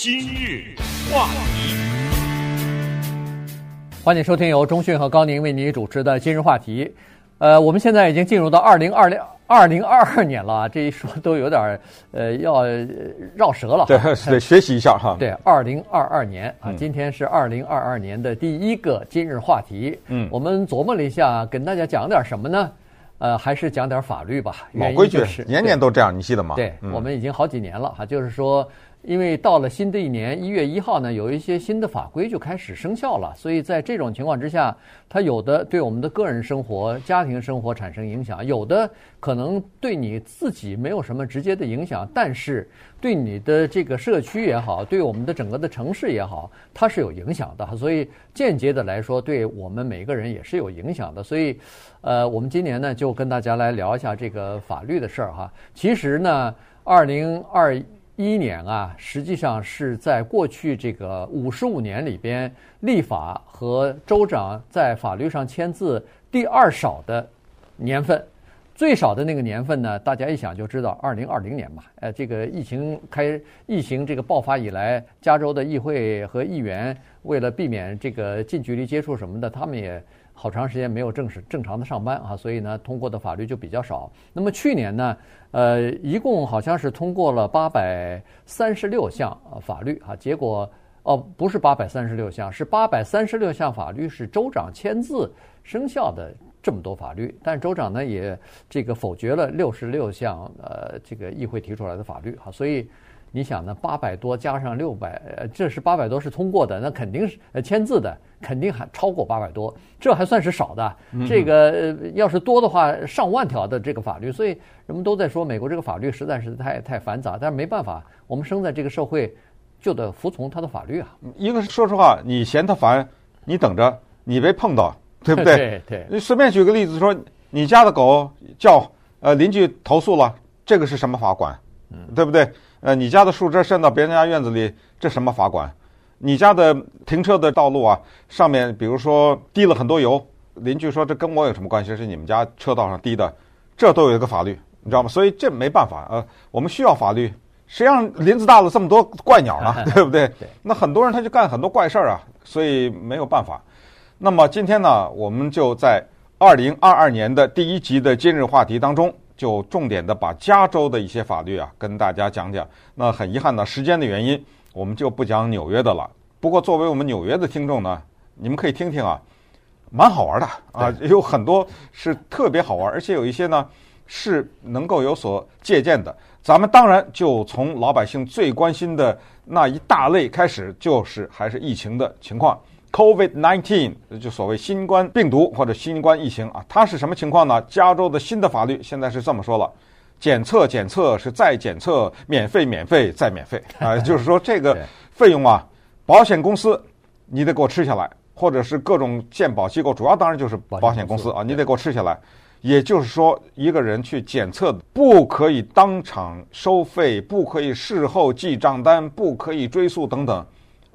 [0.00, 0.76] 今日
[1.12, 1.74] 话题，
[4.04, 6.88] 欢迎收听由中讯和高宁为您主持的今日话题。
[7.38, 11.80] 呃，我们现在已经进入到二零二零二零二二年了，这一说都有点
[12.12, 12.64] 呃要
[13.34, 13.86] 绕舌了。
[13.88, 13.98] 对，
[14.30, 15.16] 得，学习一下哈。
[15.18, 19.98] 对，二零二二年啊，今天是二零二二年的第一个今日话题。
[20.06, 22.70] 嗯，我们琢磨了一下，跟大家讲点什么呢？
[23.18, 24.68] 呃，还是讲点法律吧。
[24.74, 26.54] 老规矩，年年都这样，你记得吗？
[26.54, 28.64] 对，我们已经好几年了哈，就是说。
[29.08, 34.76] 因为到了新的一年一月一号呢，有一些新的法规就开始生效了，所以在这种情况之下，
[35.08, 38.88] 它有的对我们的个人生活、家庭生活产生影响，有的
[39.18, 42.68] 可能对你自己没有什么直接的影响，但是
[43.00, 47.66] 对你的这个社区也好，对我们的整个的城市也好，它是有影响的。
[47.78, 51.22] 所以间接的来说，对我们每个人也是有影响的。
[51.22, 51.58] 所以，
[52.02, 55.50] 呃，我们今年呢就跟大家来聊一下这个法律的事儿哈。
[55.72, 57.82] 其实呢，二零二。
[58.18, 67.24] 一年啊，实际上是在过去这个五十五年里边，立法和州长在法律上签字第二少的
[67.76, 68.20] 年份，
[68.74, 71.84] 最少的那个年份呢，大家一想就知道，二零二零年嘛。
[72.00, 80.02] 呃，这个疫情开疫情这个爆发以来，加州的议会和议员为了避免这个近距离接触什么的，他们也。
[80.40, 84.08] 好长时间没有正式正常的上班啊，所以呢，通过的法律就比较少。
[84.32, 85.16] 那么去年呢，
[85.50, 90.70] 呃，一共好像是通过了八百三十六项法律啊，结果
[91.02, 95.28] 哦，不是八百三十六项，是八百三十六项法律是州长签字
[95.64, 98.38] 生效的这么多法律，但州长呢也
[98.70, 102.88] 这个否决了六十六项呃这个议会提出来的法律啊，所以。
[103.30, 103.74] 你想呢？
[103.74, 110.96] 八百多加上六百，呃，这是八百多是通过的，那肯定是呃签字的，肯定还超过八百多，这还算是少的。
[111.28, 114.50] 这个呃要是多的话，上万条的这个法律，所以
[114.86, 119.34] 人们都在说美国这个法律实在是太太繁杂，但是没办法，我们生在这个社会
[119.80, 121.14] 就得服从他的法律啊。
[121.36, 123.06] 一个是说实话，你嫌他烦，
[123.44, 125.56] 你等着，你别碰到，对不对？
[125.56, 126.06] 对对。
[126.10, 127.14] 你随便举个例子说，
[127.50, 128.90] 你家的狗叫，
[129.20, 130.34] 呃，邻居投诉了，
[130.64, 131.54] 这个是什么法管？
[131.90, 132.50] 嗯，对不对？
[132.80, 135.70] 呃，你家的树枝伸到别人家院子里，这什么法管？
[136.18, 140.24] 你家的停车的道路啊，上面比如说滴了很多油，
[140.54, 141.96] 邻居说这跟我有什么关系？
[141.96, 143.32] 是你们家车道上滴的，
[143.76, 145.08] 这都有一个法律，你知道吗？
[145.08, 147.32] 所以这没办法，呃，我们需要法律。
[147.66, 149.74] 谁让林子大了这么多怪鸟呢？
[149.92, 150.30] 对不对？
[150.62, 153.60] 那很多人他就干很多怪事儿啊，所以没有办法。
[154.16, 156.02] 那么今天呢，我们就在
[156.38, 159.12] 二零二二年的第一集的今日话题当中。
[159.38, 162.68] 就重点的把加州的一些法律啊跟大家讲讲。
[162.94, 164.44] 那很遗憾呢，时间的原因，
[164.74, 166.10] 我们就不讲纽约的了。
[166.40, 168.02] 不过作为我们纽约的听众呢，
[168.34, 169.18] 你们可以听听啊，
[169.90, 173.66] 蛮好玩的啊，有很多是特别好玩，而且有一些呢
[174.06, 176.14] 是能够有所借鉴的。
[176.42, 182.58] 咱们当然就从老百姓最关心的那一大类开始，就是还是疫情的情况。
[182.92, 187.60] COVID-19 就所谓新冠病毒或者新冠疫情啊，它是什么情况呢？
[187.62, 189.70] 加州的新的法律现在是这么说了：
[190.18, 194.76] 检测检测是再检测，免费免费再免费 啊，就是说这个
[195.10, 195.64] 费用啊，
[196.06, 196.82] 保险公司
[197.26, 202.18] 你得给我吃下来，或者是各种健保机构，主要当然就是保险公司啊，你得给我吃下来。
[202.60, 210.44] 也就是说，一个人去检测不可以当场收费，不可以事后记账单，不可以追溯等等，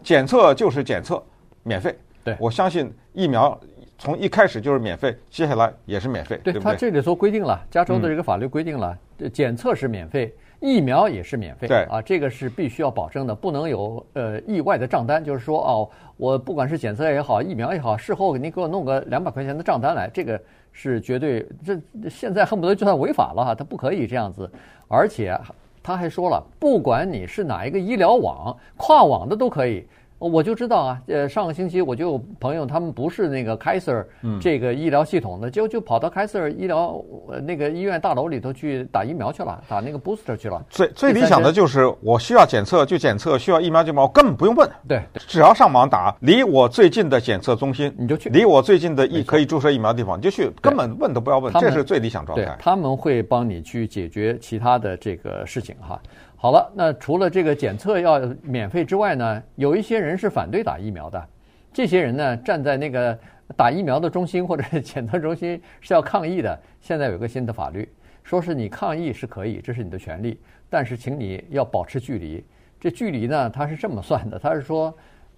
[0.04, 1.24] 检测就是检测。
[1.64, 3.58] 免费，对，我相信疫苗
[3.98, 6.54] 从一开始就是免费，接下来也是免费，对？
[6.54, 11.84] 他这里头规定了，加州的这个法律规定了，嗯、检测是免费，疫苗也是免费，对。
[11.90, 20.42] 啊，这个是必须要保证的，不能有呃意外的账单，就是说哦，我不管是检测也好，疫苗也好，事后你给我弄个两百块钱的账单来，这个
[20.74, 24.50] 是绝对，这现在恨不得就算违法了哈，他不可以这样子，
[24.90, 25.40] 而且
[25.82, 29.88] 他还说了，不管你是哪一个医疗网，跨网的都可以。
[30.20, 34.06] 我就知道啊，呃，上个星期我就有朋友，他们不是那个 Kaiser
[34.40, 37.04] 这个医疗系统的，就就跑到 Kaiser 医疗
[37.44, 40.64] 那个医院大楼里头去打疫苗去了，打那个 booster 去了。
[40.70, 44.70] 最最理想的就是我需要检测就检测，需要疫苗就毛，根本不用问。
[44.88, 52.46] 对，只要上网打离我最近的检测中心，你就去；离我最近的疫可以注射疫苗的地方，你就去，根本问都不要问，这是最理想状态。
[52.46, 56.00] 对，他们会帮你去解决其他的这个事情哈。
[56.44, 61.28] 好了，那除了这个检测要免费之外呢，有一些人是反对打疫苗的。
[61.72, 63.18] 这些人呢，站在那个
[63.56, 66.60] 打疫苗的中心或者是检测中心是要抗议的。
[66.82, 67.88] 现在有个新的法律，
[68.24, 70.38] 说是你抗议是可以，这是你的权利，
[70.70, 72.44] 但是请你要保持距离。
[72.78, 74.94] 这距离呢，他是这么算的，他是说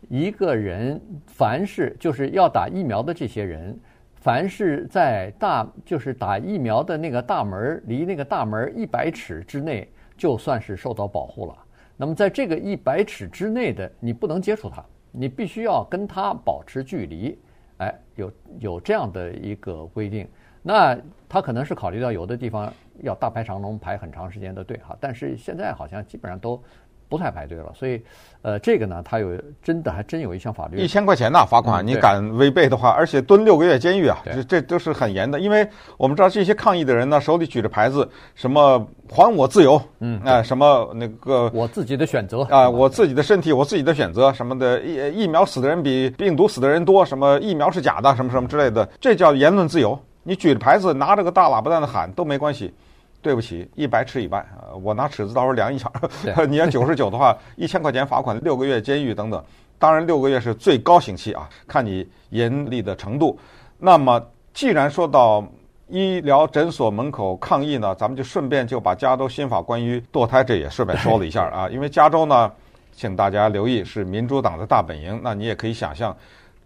[0.10, 3.80] 一个人凡是就是要打疫苗的这些人，
[4.16, 9.88] 凡是在大就是打疫苗的那个大门离那个大门一百尺之内。
[10.18, 11.58] 就算是受到保护了，
[11.98, 17.38] 那么在这个一百尺之内的，你不能接触它，你必须要跟它保持距离。
[17.78, 20.28] 哎，有有这样的一个规定，
[20.62, 20.98] 那
[21.28, 26.62] 他可能是考虑到有的地方要大排长龙排很长时间的队哈，但是现在好像基本上都。
[27.08, 28.02] 不太排队了，所以，
[28.42, 29.30] 呃，这个呢，他有
[29.62, 35.40] 真的还真有一项法律，一千块钱呢罚款，你敢违背的话，而且蹲六个月监狱啊，这这都是很严的。
[35.40, 35.68] 因为
[35.98, 49.98] 我们知道这些抗议的人呢，手里举着牌子，什么还我自由，嗯，啊，什么那个我自己的选择啊，我自己的身体，我自己的选择，什么的疫疫苗死的人比病毒死的人多，什么疫苗是假的，什么什么之类的，这叫言论自由。
[50.24, 52.74] 你举着牌子，拿着个大喇叭在那喊都没关系。
[53.26, 54.46] 对不起，一百尺以外，
[54.84, 55.92] 我拿尺子到时候量一下。
[56.48, 59.44] 你要九十九的话，一千块钱罚款，六个月监狱等等。
[59.80, 63.36] 当然，六个月是最高刑期啊，看你严厉的程度。
[63.80, 64.24] 那么，
[64.54, 65.44] 既然说到
[65.88, 71.68] 医疗诊所门口抗议呢，咱们就顺便就把加州新法关于堕胎这也顺便说了一下啊。
[71.68, 72.52] 因为加州呢，
[72.94, 76.16] 请大家留意是民主党的大本营，那你也可以想象，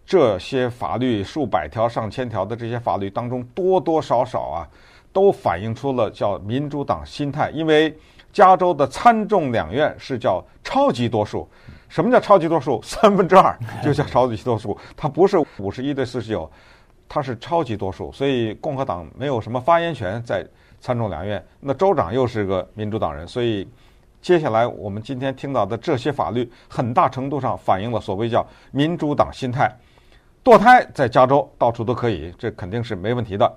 [0.05, 4.67] 这些法律数百条、上千条的这些法律当中，多多少少啊。
[5.11, 7.95] 都反映出了叫民主党心态，因为
[8.31, 11.47] 加州的参众两院是叫超级多数。
[11.87, 12.79] 什么叫超级多数？
[12.85, 16.49] 三分之二 就叫超级多数，它不是五十一对四十九，
[17.07, 18.11] 它是超级多数。
[18.11, 20.45] 所以共和党没有什么发言权在
[20.79, 21.43] 参众两院。
[21.59, 23.67] 那州长又是个民主党人，所以
[24.21, 29.75] 接下来我们今天听到的这些法律，很大程度上反映了所谓叫民主党心态。
[30.43, 33.51] 堕胎在加州到处都可以，这肯定是没问题的。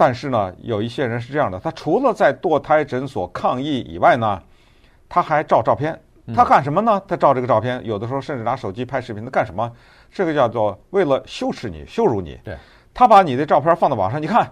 [0.00, 4.40] 但是呢，有一些人是这样的，他除了在堕胎诊所抗议以外呢，
[5.10, 6.00] 他还照照片。
[6.34, 7.02] 他干什么呢？
[7.06, 9.22] 他照这个照片，有的时候甚至拿手机拍视频。
[9.22, 9.70] 他干什么？
[10.10, 12.40] 这个叫做为了羞耻你、羞辱你。
[12.42, 12.56] 对，
[12.94, 14.50] 他把你的照片放到网上，你看，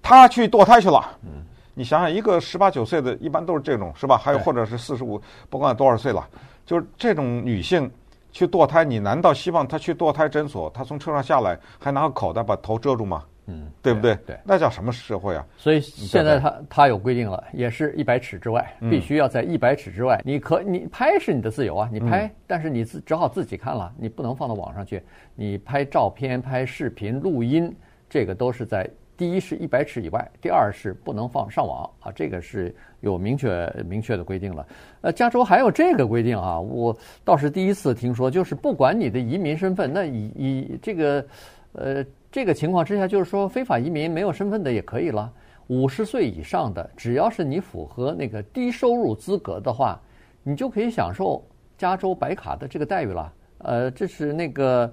[0.00, 1.04] 他去堕胎去了。
[1.24, 1.42] 嗯，
[1.74, 4.16] 你想想，一个十八九岁的，一般都是这种，是吧？
[4.16, 6.24] 还有或者是四十五，不管多少岁了，
[6.64, 7.90] 就是这种女性
[8.30, 13.24] 去堕胎，你难道希望她去堕胎诊所，她从车上下来还拿个口袋把头遮住吗？
[13.46, 14.16] 嗯，对不对？
[14.26, 15.46] 对，那叫什么社会啊？
[15.56, 20.20] 所以现在他他有规定了，也是一百尺之外，必须要在一百尺之外。
[20.24, 25.00] 你可你拍是你的自由啊，你拍，但是你自只好自己看了，你不能放到网上去。
[25.34, 27.72] 你拍照片、拍视频、录音，
[28.10, 34.66] 这个都是在第一是一百尺以外，第二是不能放上网啊，这个是有明确明确的规定了。
[35.02, 41.24] 呃，加州还有这个规定啊，我倒是第一次听说，就是不管你的移民身份，那以以这个
[41.76, 42.04] 呃。
[42.28, 45.32] 这个情况之下，就是说非法移民没有身份的也可以了。
[45.68, 49.98] 五十岁以上的，只要是你符合那个低收入资格的话，
[50.42, 51.42] 你就可以享受
[51.78, 53.32] 加州白卡的这个待遇了。
[53.58, 54.92] 呃，这是那个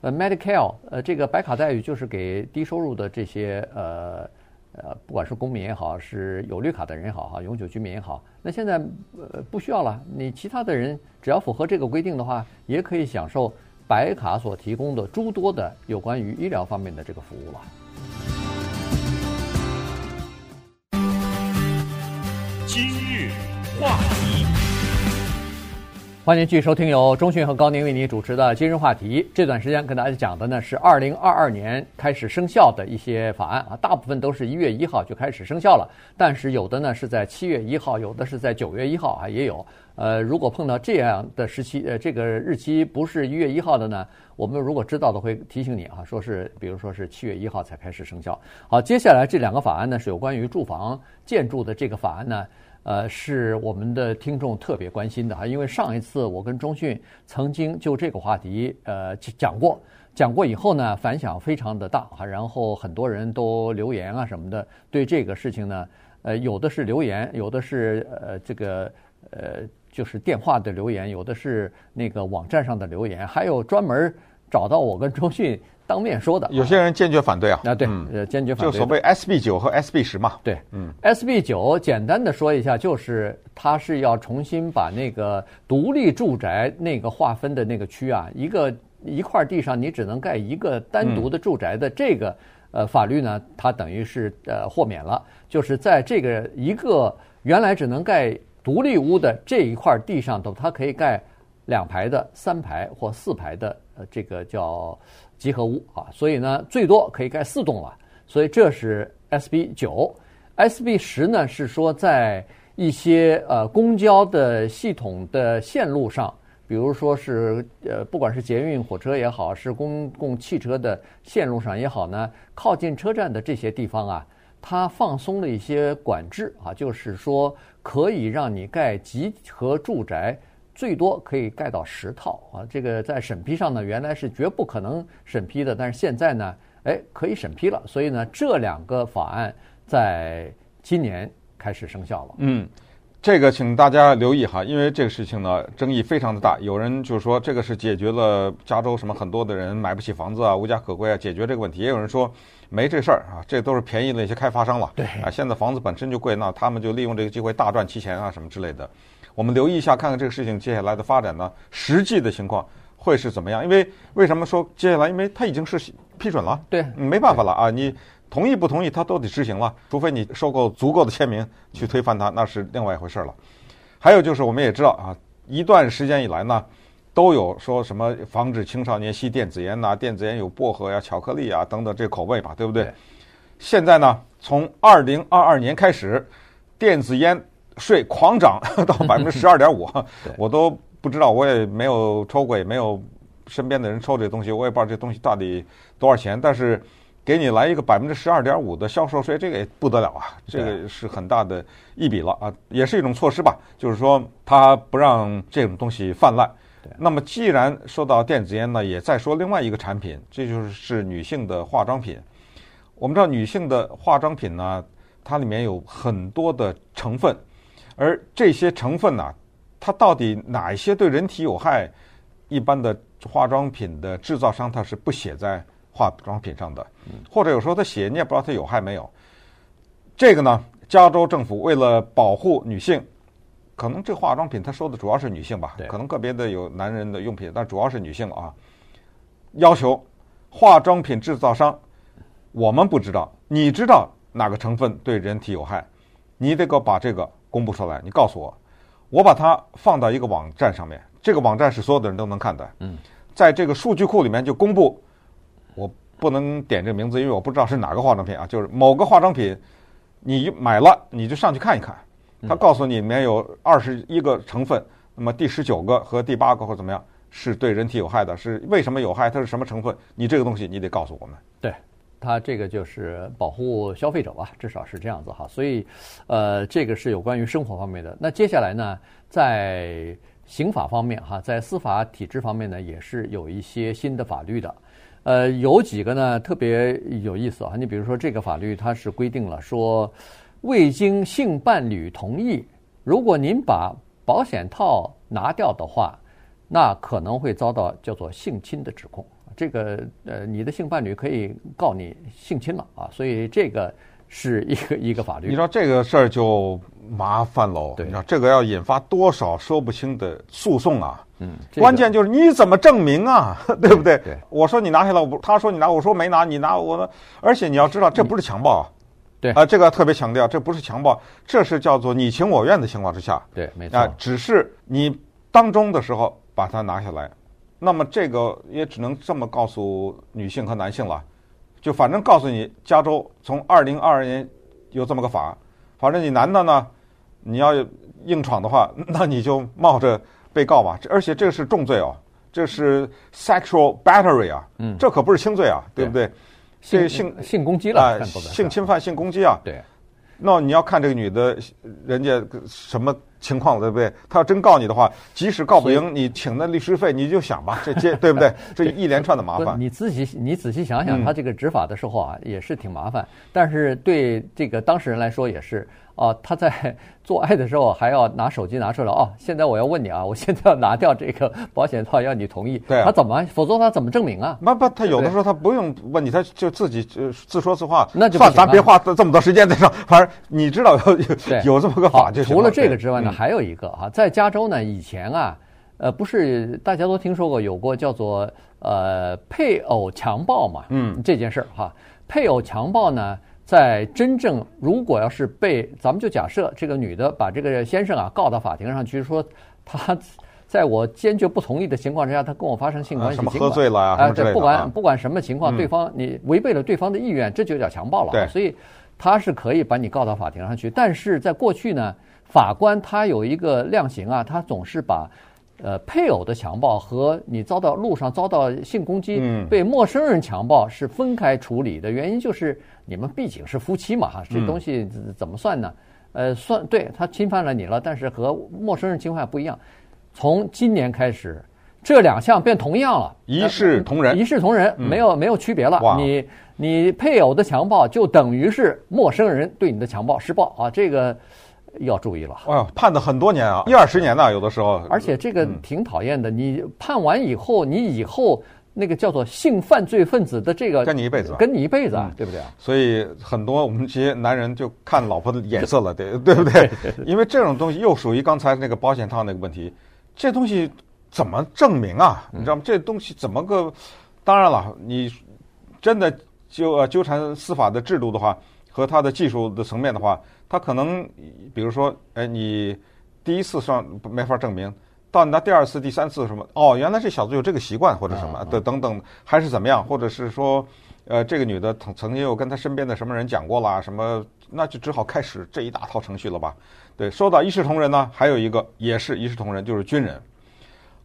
[0.00, 4.30] 呃 Medicare，呃，这个白卡待遇就是给低收入的这些呃
[4.74, 8.76] 呃，不管是公民也好，是有绿卡的人也好，哈，永久居民也好，那现在
[9.18, 10.00] 呃不需要了。
[10.14, 13.52] 你其他的人只要符合这个规定的话，也可以享受。
[13.88, 17.60] 白卡所提供的诸多的有关于医疗方面的这个服务了。
[22.66, 23.30] 今日
[23.80, 24.15] 话题，
[26.26, 29.22] 欢迎继续收听由中讯和高宁为你主持的《今日话题》。
[29.32, 39.64] 这段时间跟大家讲的呢是二零二二年开始生效的一些法案啊，大部分都是一月一号就开始生效了，但是有的呢是在七月一号，有的是在九月一号啊，也有。
[39.94, 44.04] 呃，如果碰到这样的时期，呃，这个日期不是一月一号的呢，
[44.34, 48.36] 我们如果知道的会提醒你啊，说是，比如说是七月一号才开始生效。
[48.66, 52.44] 好，接下来这两个法案呢，是有关于住房建筑的这个法案呢，
[52.86, 59.80] 呃，是我们的听众特别关心的啊，因为上一次我跟中讯曾经就这个话题呃讲过，
[60.14, 65.88] 讲过以后呢，反响非常的大啊，然后很多人都留言啊什么的，对这个事情呢，
[66.22, 68.92] 呃，有的是留言，有的是呃这个
[69.30, 69.68] 呃。
[69.96, 74.14] 就是电话的留言，有的是那个网站上的留言，还有专门
[74.50, 76.48] 找到我跟中讯当面说的。
[76.50, 77.60] 有些人坚决反对啊。
[77.64, 78.72] 啊，对，呃，坚决反对。
[78.72, 80.32] 就所谓 SB 九和 SB 十嘛。
[80.42, 88.74] 对，嗯，SB 九简单的说一下，就是它是要重新把那个独立住宅那个划分的那个区啊，一个
[89.04, 92.36] 一块地上你只能盖一个单独的住宅的这个
[92.72, 98.36] 呃法律呢，它等于是呃豁免了，就是在这个一个原来只能盖。
[98.66, 101.22] 独立屋的这一块地上头，它可以盖
[101.66, 104.98] 两排的、三排或四排的，呃，这个叫
[105.38, 106.06] 集合屋啊。
[106.12, 107.96] 所以呢，最多可以盖四栋了。
[108.26, 110.14] 所以这是 SB 九
[110.56, 116.32] ，SB 十呢是说在一些呃公交的系统的线路上，
[116.66, 124.26] 比如说是呃不管是捷运火车也好，是公共汽车的线路上也好呢，靠近车站的这些地方啊。
[124.68, 130.36] 它放松了一些管制啊，就是说可以让你盖集合住宅，
[130.76, 132.62] 最多可以盖到十套啊。
[132.70, 136.54] 这个在审批上呢，原来是绝不可能审批的，但是现在呢，
[136.84, 137.82] 哎，可以审批了。
[137.86, 139.52] 所以呢，这两个法案
[139.88, 140.52] 在
[140.82, 141.28] 今年
[141.58, 142.34] 开始生效了。
[142.38, 142.68] 嗯。
[143.22, 146.56] 这个请大家留意哈，因为这个事情呢，争议非常的大。
[146.60, 151.80] 有人就说这个是解决了加州什么很多的人买不起房子啊，无家可归啊，解决这个问题。
[151.80, 152.32] 也有人说
[152.68, 154.92] 没这事儿啊，这都是便宜的一些开发商了。
[154.94, 158.88] 对啊，现在房子本身就贵，那他们就利用这个机会大赚其钱啊，什么之类的。
[159.36, 162.66] 我们留意一下，看看这个事情接下来的发展呢，实际的情况
[162.96, 163.62] 会是怎么样？
[163.62, 165.08] 因为为什么说接下来？
[165.08, 165.78] 因为它已经是
[166.18, 167.94] 批准了，对，没办法了啊，你。
[168.28, 173.32] 同意不同意，他都得执行了，除非你收购足够的签名去推翻它，那是另外一回事了。
[174.00, 175.14] 还有就是，我们也知道啊，
[175.46, 176.62] 一段时间以来呢，
[177.14, 182.92] 都有说什么防止青少年吸电子烟呐，电子烟有薄荷呀、巧克力啊等等这口味吧，对不对？
[183.60, 186.28] 现在呢，从二零二二年开始，
[186.76, 187.40] 电子烟
[187.78, 189.88] 税狂涨 到百分之十二点五，
[190.36, 193.02] 我都不知道，我也没有抽过，也没有
[193.46, 195.64] 身边的人抽这东西，我也不知道这东西到底
[195.98, 196.82] 多少钱，但是。
[197.26, 200.38] 给你来一个百分之十二点五的销售税，这个也不得了啊！
[200.46, 201.66] 这个是很大的
[201.96, 203.58] 一笔了啊，也是一种措施吧。
[203.76, 206.48] 就是说，它不让这种东西泛滥。
[206.96, 212.16] 那么，既然说到电子烟呢，也再说另外一个产品，这就是女性的化妆品。
[212.94, 214.84] 我们知道，女性的化妆品呢，
[215.24, 217.36] 它里面有很多的成分，
[217.96, 219.34] 而这些成分呢，
[219.80, 221.90] 它到底哪一些对人体有害？
[222.48, 222.96] 一般的
[223.28, 225.64] 化妆品的制造商，它是不写在。
[225.98, 226.86] 化妆品上的，
[227.30, 229.10] 或者有时候他写，你也不知道它有害没有。
[230.14, 233.02] 这个呢，加州政府为了保护女性，
[233.74, 238.52] 可能这化妆品他说的主要是女性吧，可能个别的有男人的用品，但主要是女性啊。
[239.52, 239.98] 要求
[240.50, 241.74] 化妆品制造商，
[242.52, 245.82] 我们不知道，你知道哪个成分对人体有害，
[246.36, 248.56] 你得给我把这个公布出来，你告诉我，
[249.10, 252.68] 我把它放到一个网站上面，这个网站是所有的人都能看的。
[252.80, 252.96] 嗯，
[253.34, 255.02] 在这个数据库里面就公布。
[255.74, 258.46] 我不能点这个名字，因为我不知道是哪个化妆品啊。
[258.46, 259.54] 就是某个化妆品，
[260.20, 261.94] 你买了你就上去看一看，
[262.48, 264.82] 他告诉你里面有二十一个成分，
[265.14, 269.28] 那么第十九个和第八个或怎么样是对人体有害的，是为什么有害？
[269.28, 269.94] 它是什么成分？
[270.14, 271.36] 你这个东西你得告诉我们。
[271.60, 271.74] 对，
[272.26, 275.46] 它这个就是保护消费者吧，至少是这样子哈。
[275.46, 275.86] 所以，
[276.26, 278.16] 呃，这个是有关于生活方面的。
[278.18, 284.74] 那接下来呢，在刑法方面哈，在司法体制方面呢，也是有一些新的法律的。
[285.22, 287.74] 呃，有几个呢特别有意思啊。
[287.78, 290.12] 你比如说，这个法律它是规定了说，
[290.62, 292.64] 未经性伴侣同意，
[293.04, 296.18] 如果您把保险套拿掉的话，
[296.66, 299.24] 那可能会遭到叫做性侵的指控。
[299.56, 303.08] 这个呃，你的性伴侣可以告你性侵了啊。
[303.10, 303.92] 所以这个
[304.28, 305.48] 是一个 一个法律。
[305.48, 307.94] 你知道这个事儿就麻烦喽。
[307.96, 311.22] 对，你知道这个要引发多少说不清的诉讼啊？
[311.38, 314.16] 嗯，这个、关键就是你怎么证明啊， 对不对？
[314.18, 317.08] 对，我说你拿下来，我不，他说你拿，我说没拿，你拿我的。
[317.40, 318.84] 而且你要知道，这不是强暴啊。
[319.38, 323.40] 对啊，这个特别强调，这不是强暴，这是叫做你情我愿的情况之下。
[323.52, 323.98] 对，没错。
[323.98, 325.14] 啊，只是你
[325.50, 327.30] 当中的时候把它拿下来，
[327.78, 331.22] 那么这个也只能这么告诉女性和男性了，
[331.80, 334.48] 就反正告诉你，加州从二零二二年
[334.90, 335.56] 有这么个法，
[335.98, 336.86] 反正你男的呢，
[337.40, 337.72] 你要
[338.24, 340.20] 硬闯的话，那你就冒着。
[340.56, 342.16] 被告吧， 而且这是重罪哦，
[342.50, 346.32] 这是 sexual battery 啊，嗯，这可不是轻罪啊，对不对？
[346.80, 349.82] 这性性攻击了啊，性侵犯、性攻击啊，对。
[350.38, 351.56] 那你要看这个女的，
[352.06, 354.12] 人家什么情况，对不对？
[354.28, 358.52] 她要真告你的话，即使告不赢，你请的律师费，你就想吧，这这 对不对？
[358.74, 359.78] 这一连串的麻烦。
[359.78, 365.88] 你仔细你仔细想想，他这个执法的时候啊，也是挺麻烦，但是对这个当事人来说也是。
[366.16, 369.30] 哦，他在 做爱的时候还要拿手机拿出来哦。
[369.36, 372.78] 现在我要问你啊，我现在要拿掉这个 保险套，要你同意。
[372.78, 373.44] 对啊，他怎么？
[373.46, 374.56] 否则他怎么证明啊？
[374.60, 378.08] 那不，他有的时候他不用问你，他就自己就自说自话。
[378.14, 382.54] 那就算咱别花这么多时间在上，反正你知道有有有这么个法就行。
[382.54, 385.58] 除了这个之外呢，还有一个啊，在加州呢，以前啊，
[385.98, 390.84] 呃，不是大家都听说过有过叫做呃配偶强暴嘛？
[390.88, 391.92] 嗯，这件事儿哈，
[392.26, 393.38] 配偶强暴呢。
[393.66, 399.44] 在真正如果要是被咱们就假设这个女的把这个先生啊告到法庭上去，说
[399.84, 400.16] 他
[400.68, 404.16] 在我坚决不同意的情况之下，他跟我发生性关系，什么喝醉了啊？
[404.20, 408.30] 哎，对，不管不管什么情况，对方你违背了对方的意愿，这就叫强暴了。
[408.30, 408.72] 对，所以
[409.18, 410.88] 他是可以把你告到法庭上去。
[410.88, 415.28] 但是在过去呢，法官他有一个量刑啊，他总是把
[415.82, 422.10] 呃，配偶的强暴和你遭到路上遭到性攻击，嗯被陌生人强暴是分开处理的。
[422.10, 425.92] 原因就是你们毕竟是夫妻嘛，哈，这东西怎么算呢？
[426.32, 429.78] 呃，算对他侵犯了你了，但是和陌生人侵犯不一样。
[430.32, 431.64] 从今年开始，
[432.02, 435.98] 这两项变同样了，一视同仁一视同仁，没有没有区别了。
[436.18, 436.44] 你
[436.76, 441.34] 你配偶的强暴就等于是陌生人对你的强暴施暴啊，这个
[442.00, 442.56] 要注意了。
[442.66, 445.02] 哎呦，判的很多年啊，一二十年呢，有的时候。
[445.10, 448.62] 而且这个挺讨厌的，你判完以后，你以后
[448.92, 452.70] 那个叫做性犯罪分子的这个跟你一辈子啊跟你一辈子啊，对不对啊？
[452.78, 456.90] 所以很多我们这些男人就看老婆的 眼色了，对 对不对？
[457.26, 459.92] 因为这种东西又属于刚才那个保险套那个问题，
[460.34, 460.90] 这东西
[461.30, 462.48] 怎么证明啊？
[462.52, 462.82] 你知道吗？
[462.84, 463.92] 这东西怎么个？
[464.44, 465.30] 当然了，你
[466.00, 466.32] 真的
[466.68, 468.56] 纠呃纠缠司法的制度的话，
[468.90, 471.28] 和他的技术的层面的话，它可能
[471.74, 472.96] 比如说，哎，你
[473.44, 474.92] 第一次上没法证明。
[475.30, 476.66] 到你那第二次、第三次什么？
[476.72, 480.02] 哦，原来这小子有这个习惯，或者什么的等等，还是怎么样？
[480.02, 480.86] 或者是说，
[481.26, 484.44] 呃，这个女的曾曾经有跟他身边的什么人讲过啦，什么？
[484.70, 486.74] 那就只好开始这一大套程序了吧？
[487.16, 490.42] 对，说到一视同仁呢，还有一个也是一视同仁，就是军人。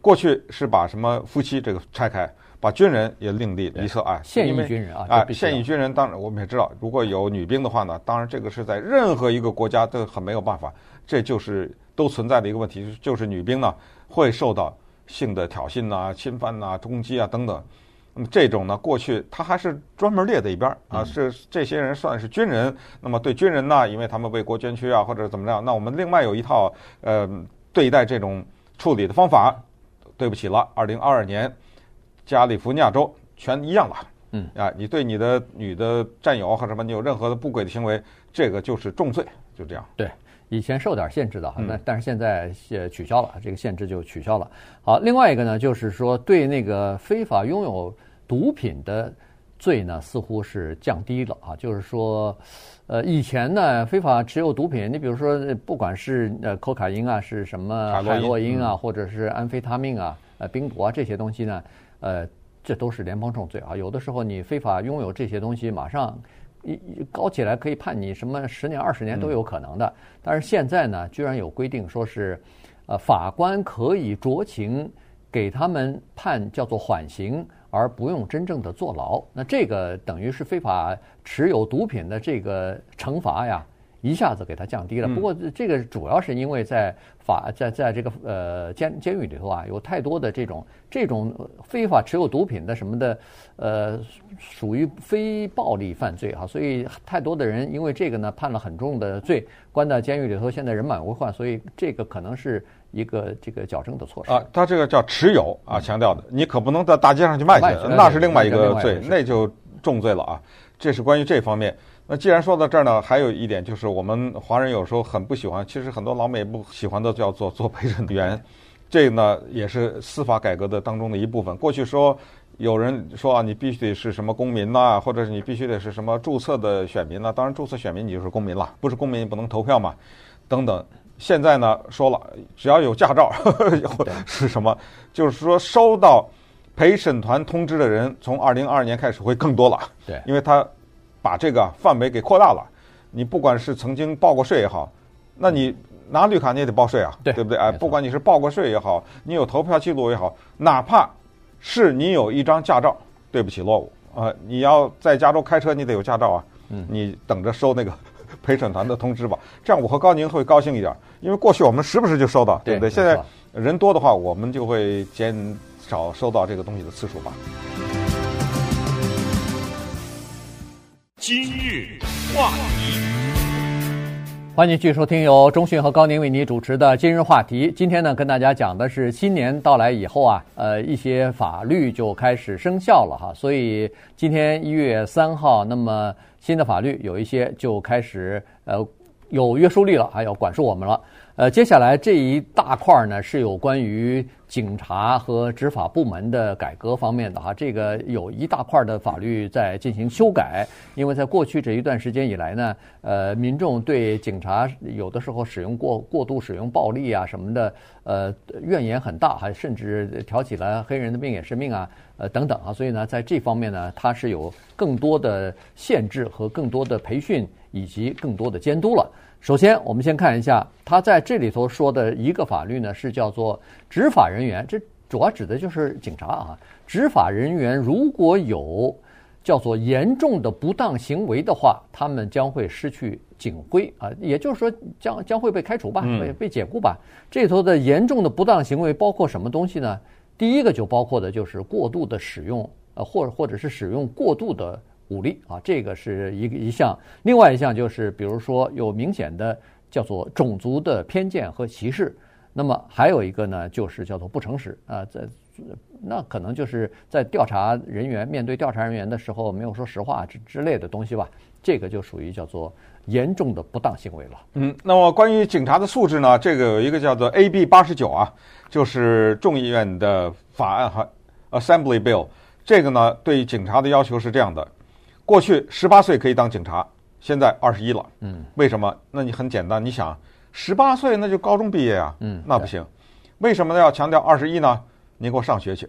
[0.01, 2.31] 过去是把什么夫妻这个拆开，
[2.61, 10.71] 把军人也另立一侧啊，现役军人啊，啊，现役军人当然我们也知道，如果有女兵的话呢，当然这个是在任何一个国家都很没有办法，
[11.05, 13.75] 这就是都存在的一个问题，就是女兵呢。
[14.13, 14.75] 会受到
[15.07, 17.63] 性的挑衅啊、侵犯啊、攻击啊等等。
[18.13, 22.75] 那么这种呢，过去他还是专门列在一边啊，是这些人算是军人。
[22.99, 27.25] 那么对军人呢，因为他们为国捐躯啊，或者怎么样，那我们另外有一套呃
[27.71, 28.45] 对待这种
[28.77, 29.55] 处理的方法。
[30.17, 31.51] 对不起了，二零二二年
[32.25, 33.95] 加利福尼亚州全一样了。
[34.31, 38.01] 嗯啊，你对你的女的战友或者什么，你有任何的不轨的行为，
[38.31, 39.25] 这个就是重罪，
[39.55, 39.85] 就这样。
[39.95, 40.09] 对。
[40.53, 44.51] 以前受点限制的，那但是现在也取消了，这个限制就取消了。
[44.81, 47.95] 好，另外一个呢，就是说对那个非法拥有
[48.27, 49.13] 毒品的
[49.57, 51.55] 罪呢，似乎是降低了啊。
[51.55, 52.37] 就是说，
[52.87, 61.63] 呃，以前呢，非法持有毒品，你比如说，不管是呃，可卡因啊，是什么海洛因啊，或者是安非他命啊，呃，冰毒啊这些东西呢，
[62.01, 62.27] 呃，
[62.61, 63.75] 这都是联邦重罪啊。
[63.75, 66.15] 有的时候你非法拥有这些东西，马上。
[66.63, 66.79] 一
[67.11, 72.39] 高起来可以判你什么十年二十年都有可能的，但是现在呢，居然有规定说是，
[72.85, 74.87] 呃，法官可以酌情
[75.31, 79.19] 给他们判叫做缓刑，而不用真正的坐牢。
[79.33, 83.65] 那这个等于是非法持有毒品的这个惩罚呀。
[84.01, 91.33] 一下子给它降低了，不过这个主要是因为在法在在这个呃监监狱里头啊，有太多的这种这种
[91.63, 93.19] 非法持有毒品的什么的，
[93.57, 93.99] 呃，
[94.39, 104.43] 属于非暴力犯罪啊，所以太多的人因为这个呢判了很重的罪，关在监狱里头，现在人满为患，所以这个可能是一个这个矫正的措施啊。
[104.51, 109.47] 他这个叫持有啊，强调的，你可不能到大街上去卖去，那是另外一个罪，那就
[109.83, 110.41] 重罪了啊。
[110.79, 111.77] 这是关于这方面。
[112.11, 118.37] 那既然说到这儿呢，还有一点就是，我们华人有时候很不喜欢，其实很多老美不喜欢的叫做做陪审员，
[118.89, 121.55] 这个呢也是司法改革的当中的一部分。
[121.55, 122.17] 过去说
[122.57, 129.95] 有人说啊，你必须得是什么公民呐，或者是你必须得是什么注册的选民呐，当然注册选民你就是公民了，不是公民不能投票嘛，
[130.49, 130.85] 等等。
[131.17, 132.19] 现在呢说了，
[132.57, 133.69] 只要有驾照呵呵
[134.25, 134.77] 是什么，
[135.13, 136.27] 就是说收到
[136.75, 139.79] 陪审团通知的人，从二零二二年开始会更多了。
[140.05, 140.67] 对，因为他。
[141.21, 142.63] 把这个范围给扩大了，
[143.11, 144.91] 你不管是曾经报过税也好，
[145.35, 145.75] 那你
[146.09, 147.57] 拿绿卡你也得报税啊，对，对不对？
[147.57, 151.09] 哎，不管你是报过税也好，你有投票记录也好，哪怕
[151.59, 152.95] 是你有一张驾照，
[153.31, 154.33] 对不起，落伍啊！
[154.45, 156.43] 你要在加州开车，你得有驾照啊。
[156.69, 157.93] 嗯，你等着收那个
[158.41, 159.37] 陪审团的通知吧。
[159.63, 162.89] 这样我和高宁会高兴一点，因为过去我们时不时就收到，对不对？
[162.89, 163.17] 现在
[163.53, 165.35] 人多的话，我们就会减
[165.79, 167.31] 少收到这个东西的次数吧。
[171.23, 171.99] 今日
[172.35, 172.97] 话题，
[174.55, 177.71] 欢迎继续收听由中讯和高宁为您主持的今日话题。
[177.75, 183.31] 今天呢，跟大家讲的是新年到来以后啊，呃，一些法律就开始生效了哈。
[183.35, 188.83] 所以今天一月三号，那么新的法律有一些就开始呃
[189.29, 190.99] 有约束力了，还要管束我们了。
[191.35, 197.53] 呃，接下来这一大块呢，是有关于警察和执法部门的改革方面的哈。
[197.53, 212.73] 这个有一大块的法律在进行修改，因为在过去这一段时间以来呢，呃，民众对警察有的时候使用过过度使用暴力啊什么的，呃，怨言很大，还甚至挑起了黑人的命也是命啊，呃等等啊。
[212.73, 217.47] 所以呢，在这方面呢，它是有更多的限制和更多的培训。
[217.73, 219.09] 以及更多的监督了。
[219.41, 226.59] 首先，我们先看一下他在这里头说的一个法律呢，是叫做执法人员，这主要指的就是警察啊。
[226.85, 228.95] 执法人员如果有
[229.43, 236.95] 叫做严重的不当行为的话，他们将会失去警徽啊，也就是说将将会被开除吧，被被解雇吧。
[237.31, 239.99] 这里头的严重的不当行为包括什么东西呢？
[240.37, 244.79] 第一个就包括的就是过度的使用，呃，或或者是使用过度的。
[245.11, 249.55] 武力啊，这个是一个一项，另外一项就是，比如说有明显的
[249.89, 252.15] 叫做种族的偏见和歧视，
[252.53, 255.27] 那么还有一个呢，就是叫做不诚实啊，在
[256.01, 261.29] 那可能就是在调查人员面对调查人员的时候没有说实话之之类的东西吧，
[261.61, 262.73] 这个就属于叫做
[263.05, 264.31] 严重的不当行为了。
[264.53, 268.33] 嗯，那么关于警察的素质呢，这个有一个叫做 AB 八十九啊，
[268.69, 271.07] 就是众议院的法案哈
[271.51, 272.27] ，Assembly Bill，
[272.63, 274.65] 这个呢对警察的要求是这样的。
[275.31, 276.85] 过去十八岁可以当警察，
[277.21, 278.05] 现在二十一了。
[278.19, 278.93] 嗯，为什么？
[279.11, 280.13] 那你很简单，你想，
[280.51, 282.13] 十八岁那就高中毕业啊。
[282.19, 282.85] 嗯，那不行。
[283.37, 284.83] 为什么要强调二十一呢？
[285.17, 285.87] 你给我上学去。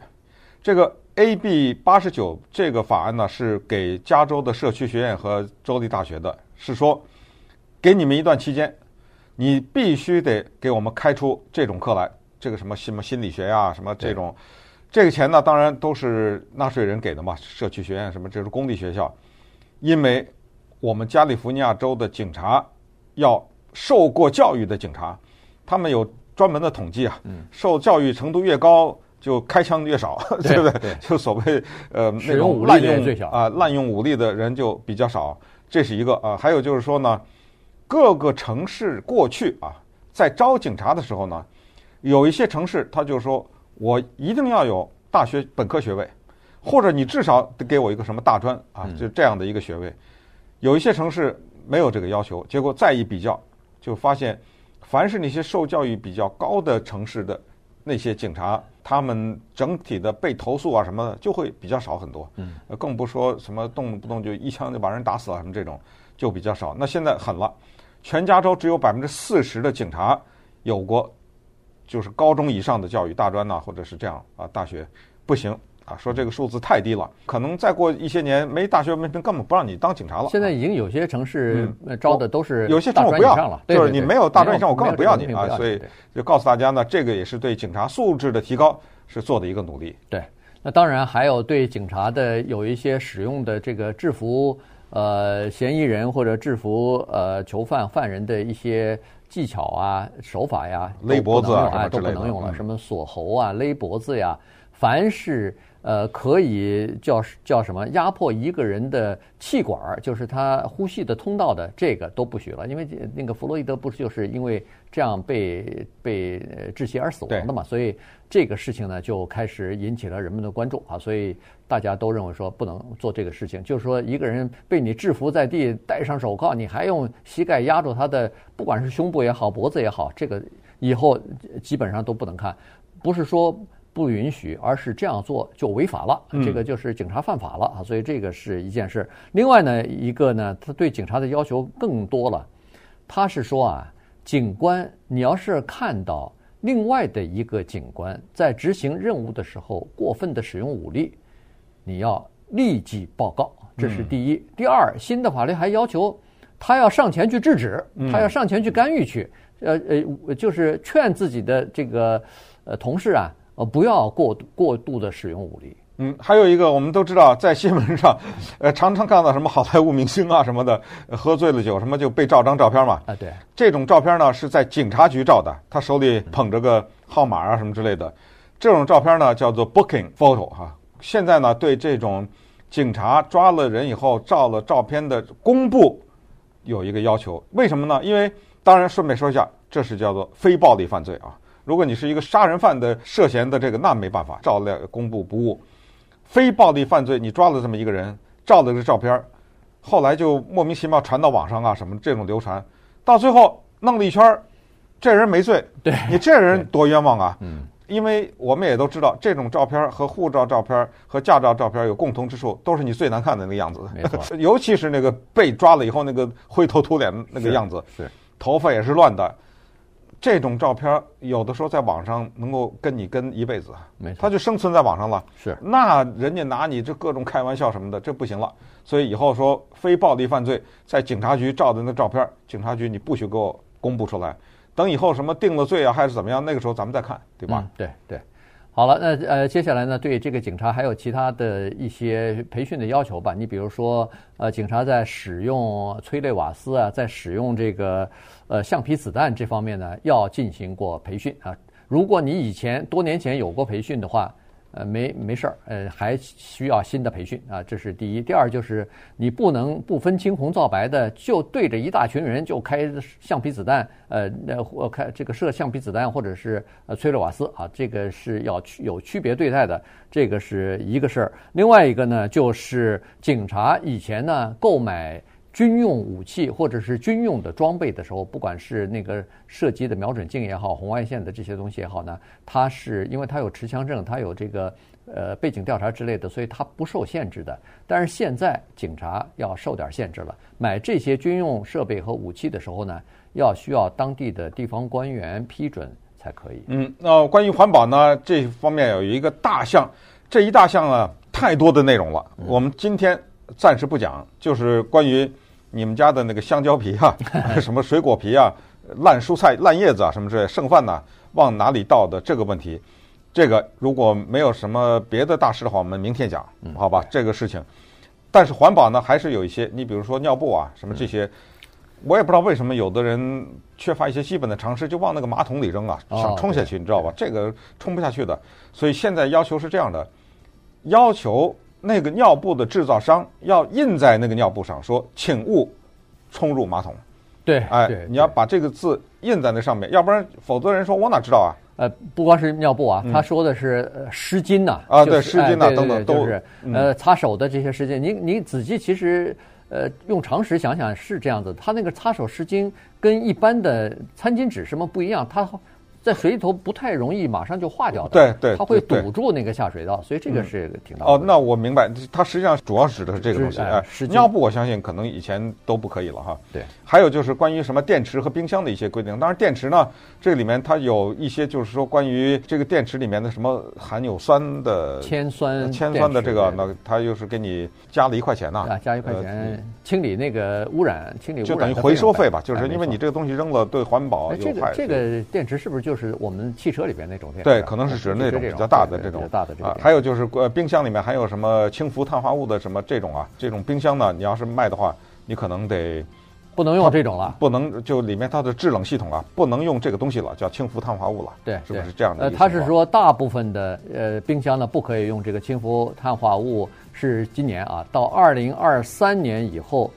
[0.62, 7.04] 这个 AB 八十九这个法案呢，是给加州的社区学院和州立大学的，是说，
[7.80, 8.72] 给你们一段期间，
[9.34, 12.08] 你必须得给我们开出这种课来。
[12.38, 14.32] 这个什么什么心理学呀，什么这种，
[14.88, 17.34] 这个钱呢，当然都是纳税人给的嘛。
[17.34, 19.12] 社区学院什么，这是公立学校。
[19.82, 20.24] 因为
[20.78, 22.64] 我们加利福尼亚州的警察
[23.16, 25.18] 要受过教育的警察，
[25.66, 30.94] 他们有专门的统计啊，受教育程度越高，就开枪越少， 对不对？
[31.00, 35.36] 就所谓呃那种滥用啊滥用武力的人就比较少，
[35.68, 36.36] 这是一个啊。
[36.36, 37.20] 还有就是说呢，
[37.88, 39.74] 各个城市过去啊，
[40.12, 41.44] 在招警察的时候呢，
[42.02, 46.08] 有一些城市他就说我一定要有大学本科学位。
[46.62, 49.92] 或者你至少得给我一个什么大专啊，就这样的一个学位。
[50.60, 53.38] 有一些城市没有这个要求，结果再一比较，
[53.80, 54.40] 就发现，
[54.80, 57.40] 凡是那些受教育比较高的城市的
[57.82, 62.30] 那些警察，他们整体的被投诉啊什么的就会比较少很多。
[62.36, 65.80] 嗯，更不说什么动不动就一枪就把人打死了什么这种
[66.16, 66.76] 就比较少。
[66.78, 67.52] 那现在狠了，
[68.04, 70.16] 全加州只有百分之四十的警察
[70.62, 71.12] 有过
[71.88, 74.86] 就是高中以上的教育，大专呐，或者是这样啊，大学
[75.26, 75.58] 不行。
[75.84, 80.28] 啊，说这个数字太低了，可能再过一些年没大学文凭根本不让你当警察了。
[80.30, 81.68] 现在已经有些城市
[82.00, 85.48] 招的都是有些城市不要了，就是你没有大专以上，我根本不要你啊。
[85.56, 85.82] 所以
[86.14, 89.96] 就告诉大家呢，这个也是对警察素质的提高是做的一个努力。
[90.08, 90.22] 对，
[90.62, 94.56] 那当然还有对警察的有一些使用的这个制服
[94.90, 98.96] 呃嫌疑人或者制服呃囚犯犯人的一些
[99.28, 104.38] 技巧啊手法呀，勒脖子啊都不能用了，什么锁喉啊勒脖子呀，
[104.70, 105.56] 凡是。
[105.82, 112.66] 呃，可以叫叫什么压迫一个人的气管儿，就是他呼吸的通道的，这个都不许了。
[112.68, 117.96] 因为那个弗洛伊德不是就是因为这样被被窒息而死亡的嘛，所以
[118.30, 120.96] 这个事情呢就开始引起了人们的关注啊。
[120.96, 130.40] 所以大家都认为说不能做这个事情，就是说一个人被你制服在地，戴上手铐，你还用膝盖压住他的，不管是胸部也好，脖子也好，这个
[130.78, 131.18] 以后
[131.60, 132.56] 基本上都不能看，
[133.02, 133.58] 不是说。
[133.92, 137.82] 不允许，而是这样做就违法了，这个就是警察犯法了啊！
[137.82, 139.06] 所以这个是一件事。
[139.32, 142.46] 另外呢，一个呢，他对警察的要求更多了。
[143.06, 143.92] 他是说啊，
[144.24, 151.18] 警官，你要是看到另外的一个警官在执行任务的时候过分的使用武力，
[151.84, 154.42] 你要立即报告，这是第一。
[154.56, 156.18] 第二，新的法律还要求
[156.58, 159.78] 他要上前去制止，他要上前去干预去，呃
[160.26, 162.22] 呃，就是劝自己的这个
[162.64, 163.30] 呃同事啊。
[163.54, 165.76] 呃，不要过过度的使用武力。
[165.98, 168.18] 嗯，还有一个，我们都知道，在新闻上，
[168.58, 173.00] 呃，常常看到什么好莱坞明星啊什么的，喝醉了酒什么就被照张照片嘛。
[173.06, 173.32] 啊，对。
[173.54, 178.12] 这种照片呢是在警察局照的，他手里捧着个号码啊什么之类的。
[178.58, 180.74] 这种照片呢叫做 booking photo 哈。
[181.00, 182.26] 现在呢对这种
[182.70, 186.00] 警察抓了人以后照了照片的公布
[186.64, 188.00] 有一个要求，为什么呢？
[188.02, 188.32] 因为
[188.64, 191.36] 当然顺便说一下，这是叫做非暴力犯罪啊。
[191.64, 195.60] 如果你是一个杀人犯的涉嫌的这个，那没办法，照料公布不误。
[196.24, 199.22] 非暴力犯罪，你抓了这么一个人，照了这个照片，
[199.80, 202.64] 后来就莫名其妙传到网上啊，什么这种流传，
[203.04, 204.40] 到最后弄了一圈，
[205.00, 207.36] 这人没罪，对你这人多冤枉啊！
[207.40, 213.80] 嗯，因为我们也都知道，这种照片和护照照片和驾照照片有共同之处，都是你最难看的那个样子。
[213.94, 219.34] 没错， 尤其是那个被抓了以后那个灰头土脸那个样子，是，是头发也是乱的。
[220.22, 225.22] 这种照片有的时候在网上能够跟你跟一辈子，没错，他就生存在网上了。
[225.36, 228.50] 是，那人家拿你这各种开玩笑什么的，这不行了。
[228.84, 234.36] 所以以后说非暴力犯罪在警察局照的那照片，警察局你不许给我公布出来。
[234.76, 237.58] 等以后什么定了罪啊，还是怎么样，那个时候咱们再看，对吧？
[237.58, 238.20] 嗯、对对。
[238.74, 243.34] 好了，那呃，接下来呢，对这个警察还有其他的一些培训的要求吧。
[243.34, 248.10] 你比如说，呃，警察在使用催泪瓦斯啊，在使用这个
[248.48, 251.54] 呃橡皮子弹这方面呢，要进行过培训啊。
[251.86, 254.34] 如果你以前多年前有过培训的话，
[254.72, 258.20] 呃，没没事儿，呃，还需要新的培训啊，这是第一。
[258.20, 269.80] 第二就是你不能不分青红皂白的就对着一大群人就开橡皮子弹，呃，那或开这个射橡皮子弹或者是呃催泪瓦斯啊，这个是要区有区别对待的，
[270.10, 271.32] 这个是一个事儿。
[271.52, 275.22] 另外一个呢，就是警察以前呢购买。
[275.52, 287.58] 军用武器或者是军用的装备的时候，不管是那个射击的瞄准镜也好，红外线的这些东西也好呢，它是因为它有持枪证，它有这个呃背景调查之类的，所以它不受限制的。
[287.86, 292.98] 但是现在警察要受点限制了，买这些军用设备和武器的时候呢，
[293.34, 296.62] 要需要当地的地方官员批准才可以。
[296.68, 299.86] 嗯，那关于环保呢，这方面有一个大项，
[300.30, 303.18] 这一大项呢太多的内容了，我们今天
[303.58, 305.30] 暂时不讲，就是关于。
[305.72, 307.16] 你们家的那个香蕉皮啊，
[307.58, 308.52] 什么水果皮啊，
[308.98, 312.80] 烂蔬菜、烂叶子啊，什么之类剩饭呢，往哪里倒的这个问题，
[313.32, 317.02] 这个如果没有什么别的大事的话，我们明天讲，好吧？
[317.10, 317.64] 这个事情，
[318.30, 321.28] 但是环保呢，还是有一些，你比如说尿布啊，什么这些，
[322.04, 323.46] 我也不知道为什么有的人
[323.78, 327.10] 缺乏一些基本的常识，就往那个马桶里扔啊，想冲下去，你知道吧？
[327.16, 328.38] 这个冲不下去的，
[328.74, 330.06] 所以现在要求是这样的，
[330.82, 331.56] 要求。
[331.84, 335.68] 那个尿布的制造商要印在那个尿布上，说请勿
[336.30, 336.94] 冲入马桶。
[337.44, 341.50] 对，哎，你要把这个字印在那上面，要不然否则人说我哪知道啊？
[341.74, 346.40] 呃，不光是尿布啊，他说的是湿巾呐，啊，对，湿巾呐等等都是
[346.72, 347.98] 呃擦手的这些湿巾。
[347.98, 349.36] 你你仔细其实
[349.68, 355.26] 呃用常识想想是这样子，他那个擦手湿巾跟一般的餐巾纸什么不一样？
[355.28, 355.48] 它。
[356.02, 361.20] 在水里头不太容易马上就化掉的，对对，它会堵住那个下水道，所以这个是挺大哦。
[361.24, 363.60] 那我明白，它实际上主要指的是这个东西。
[363.60, 366.36] 哎，尿布我相信可能以前都不可以了哈。
[366.52, 369.18] 对，还有就是关于什么电池和冰箱的一些规定。
[369.18, 369.88] 当然，电池呢，
[370.20, 378.58] 这个里面它有一些就是说关于这个电池里面的什么含有酸的铅酸铅酸的这个，那它又是给你加了一块钱呢。
[378.68, 384.74] 啊，加一块钱清理那个污染，清理污染就等于回收费吧，就是因为你这个东西扔了对环保有害。
[384.74, 385.96] 这个电池是不是就？
[385.96, 389.74] 是我们汽车里边那种电池，对，可能是指那种比较大的这种大的这种。
[389.80, 393.26] 还有就是呃，冰箱里面含有什么氢氟碳化物的什么这种啊？
[393.38, 396.04] 这种冰箱呢，你要是卖的话，你可能得
[396.54, 401.32] 不能用这种了，不能就里面它的制冷系统啊，不能用这个东西了，叫氢氟碳化物了。
[401.44, 402.24] 对，是不是这样的？
[402.24, 409.90] 呃，他是说大部分的呃冰箱呢不可以用这个氢氟碳化物，是今年啊，到二零二三年以后。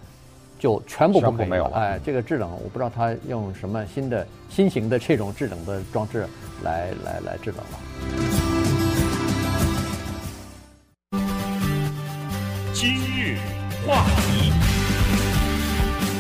[0.58, 1.78] 就全部不可以没有了。
[1.78, 6.26] 哎，这个制冷我不知道他用什么新的新型的这种制冷的装置
[6.64, 7.78] 来来来制冷了。
[12.74, 13.38] 今日
[13.86, 14.54] 话题，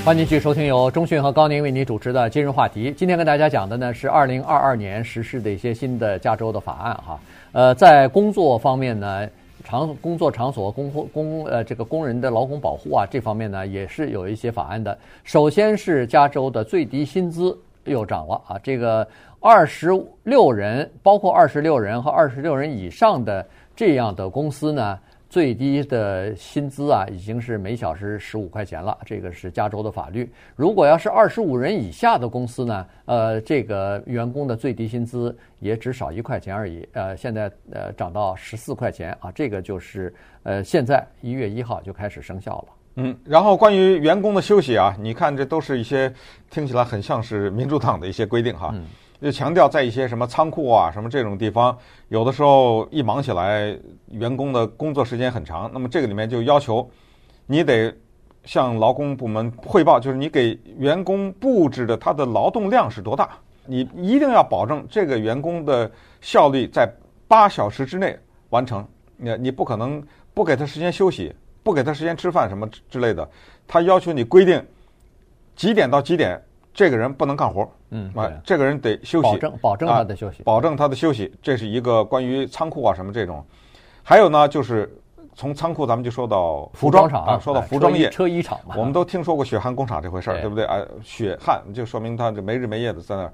[0.05, 2.93] 欢迎继续收听由中讯和高宁为您主持的今日话题。
[2.95, 7.19] 今天跟大家讲的呢是二零二二年实施的一些新的加州的法案哈。
[7.53, 9.27] 呃，在工作方面呢。
[9.63, 14.95] 场工作场所工工呃这个工人的劳工保护啊这方面呢也是有一些法案的。
[15.23, 19.07] 首先是加州的最低薪资又涨了啊，这个
[19.39, 19.89] 二十
[20.21, 23.43] 六人，包括二十六人和二十六人以上的
[23.75, 24.99] 这样的公司呢。
[25.35, 28.97] 最低的薪资啊，已经是每小时十五块钱了。
[29.05, 30.31] 这个是加州的法律。
[30.55, 36.87] 如果要是二十五人以下的公司呢，呃，这个员工的最低薪资也只少一块钱而已。
[36.93, 42.67] 呃，现在呃涨到十四块钱啊，这个就是呃现在一月一号就开始生效了。
[42.95, 46.09] 嗯，然后关于员工的休息啊，你看这都是一些
[46.49, 48.71] 听起来很像是民主党的一些规定哈。
[48.73, 48.85] 嗯
[49.21, 51.75] 就强调在一些什么仓库啊、什么这种地方，
[52.09, 53.75] 有的时候一忙起来，
[54.11, 55.69] 员工的工作时间很长。
[55.73, 56.87] 那么这个里面就要求
[57.47, 57.95] 你得
[58.43, 65.89] 向劳工部门汇报，就是你给员工布置的他的劳动量是多大，你一定要保证这个员工的
[66.21, 66.87] 效率在
[67.27, 68.17] 八小时之内
[68.49, 68.85] 完成。
[69.17, 73.27] 你你不可能不给他时间休息，不给他时间吃饭什么之类的。
[73.65, 74.63] 他要求你规定
[75.55, 76.39] 几点到几点。
[76.75, 83.43] 这个人不能干活，嗯，啊，这个人得休息，保证保证他的休息，保证他的休息，这是一个关于仓库啊什么这种。
[84.03, 84.93] 还有呢，就是
[85.33, 90.77] 从仓库咱们就说到服装厂啊，说到服装业，车衣厂嘛，我们都听说过血汗工厂这回事儿，对不对啊？
[91.01, 93.33] 血汗就说明他这没日没夜的在那儿。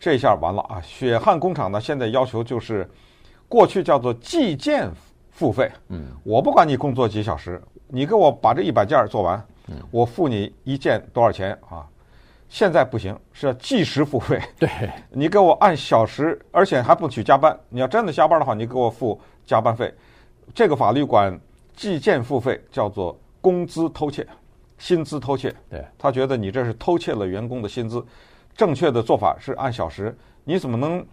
[0.00, 0.80] 这下完了啊！
[0.80, 2.88] 血汗工厂呢，现在要求就是，
[3.48, 4.88] 过去叫做计件
[5.32, 5.68] 付费。
[5.88, 9.44] 嗯，我不管你工作几小时，你给我把这一百件做完，
[9.90, 11.84] 我付你一件多少钱啊？
[12.48, 14.40] 现在不行，是要计时付费。
[14.58, 14.68] 对，
[15.10, 17.58] 你给我按小时，而且还不许加班。
[17.68, 19.92] 你要真的加班的话，你给我付加班费。
[20.54, 21.38] 这个法律管
[21.76, 24.26] 计件付费叫做工资偷窃、
[24.78, 25.54] 薪资偷窃。
[25.68, 28.04] 对，他觉得你这是偷窃了员工的薪资。
[28.56, 31.06] 正确的做法是按小时，你怎么能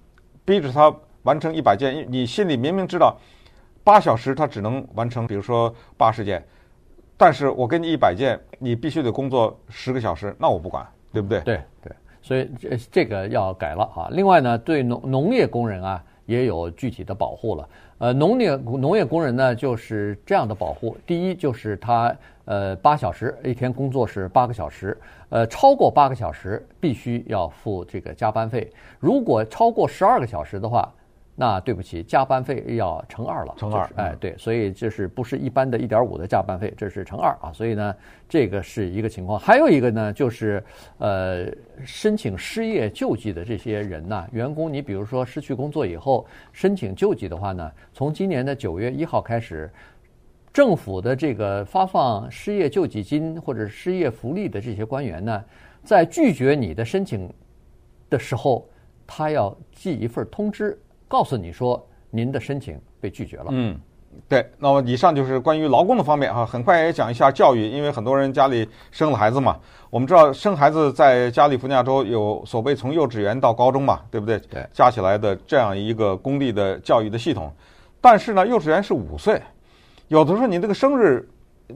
[0.46, 0.92] 逼着他
[1.24, 2.06] 完成一百件？
[2.10, 3.16] 你心里明明知道
[3.84, 6.44] 八小时他只能完成，比如说八十件，
[7.18, 10.84] 但是我给你一百件，你必须得工作十个小时，那我不管，
[11.16, 11.40] 对不对？
[11.42, 14.08] 对对，所以这这个要改了啊。
[14.12, 17.70] 另外呢，对农农业工人啊也有具体的保护了。
[17.98, 22.16] 呃，农业农业工人呢就是这样的保护，第一就是他。
[22.48, 24.96] 呃，八小时一天工作是八个小时，
[25.30, 28.72] 呃，超过八个小时必须要付这个加班费。
[29.00, 30.94] 如果超过十二个小时的话，
[31.36, 33.54] 那对不起，加班费要乘二了。
[33.58, 37.52] 乘二，哎，对，所以这是不是一般的一点五的加班费，这是乘二啊。
[37.54, 37.96] 所以呢，
[38.30, 39.38] 这个是一个情况。
[39.38, 40.64] 还有一个呢，就是
[40.98, 41.46] 呃，
[41.84, 49.70] 申请失业救济的这些人呐，员工，你比如说失去工作以后申请救济的话呢，从今年的九月一号开始。
[50.54, 55.44] 政府的这个发放失业救济金或者失业福利的这些官员呢，
[55.84, 57.30] 在拒绝你的申请
[58.10, 58.66] 的时候，
[59.06, 63.46] 他要寄一份通知，告诉你说您的申请被拒绝了。
[63.50, 63.80] 嗯，
[64.28, 64.50] 对。
[64.58, 69.58] 那么以上就是关于劳工的方面哈，很快也讲一下教育，因为很多人家里生了孩子嘛。
[69.90, 74.38] 我们知道生孩子在加利福尼亚州有所谓从幼稚园到高中嘛，对不对？
[74.50, 74.68] 对。
[74.74, 77.52] 加起来的这样一个公立的教育的系统，
[78.02, 79.42] 但是呢，幼稚园是五岁。
[80.08, 81.28] 有的时候你这个生日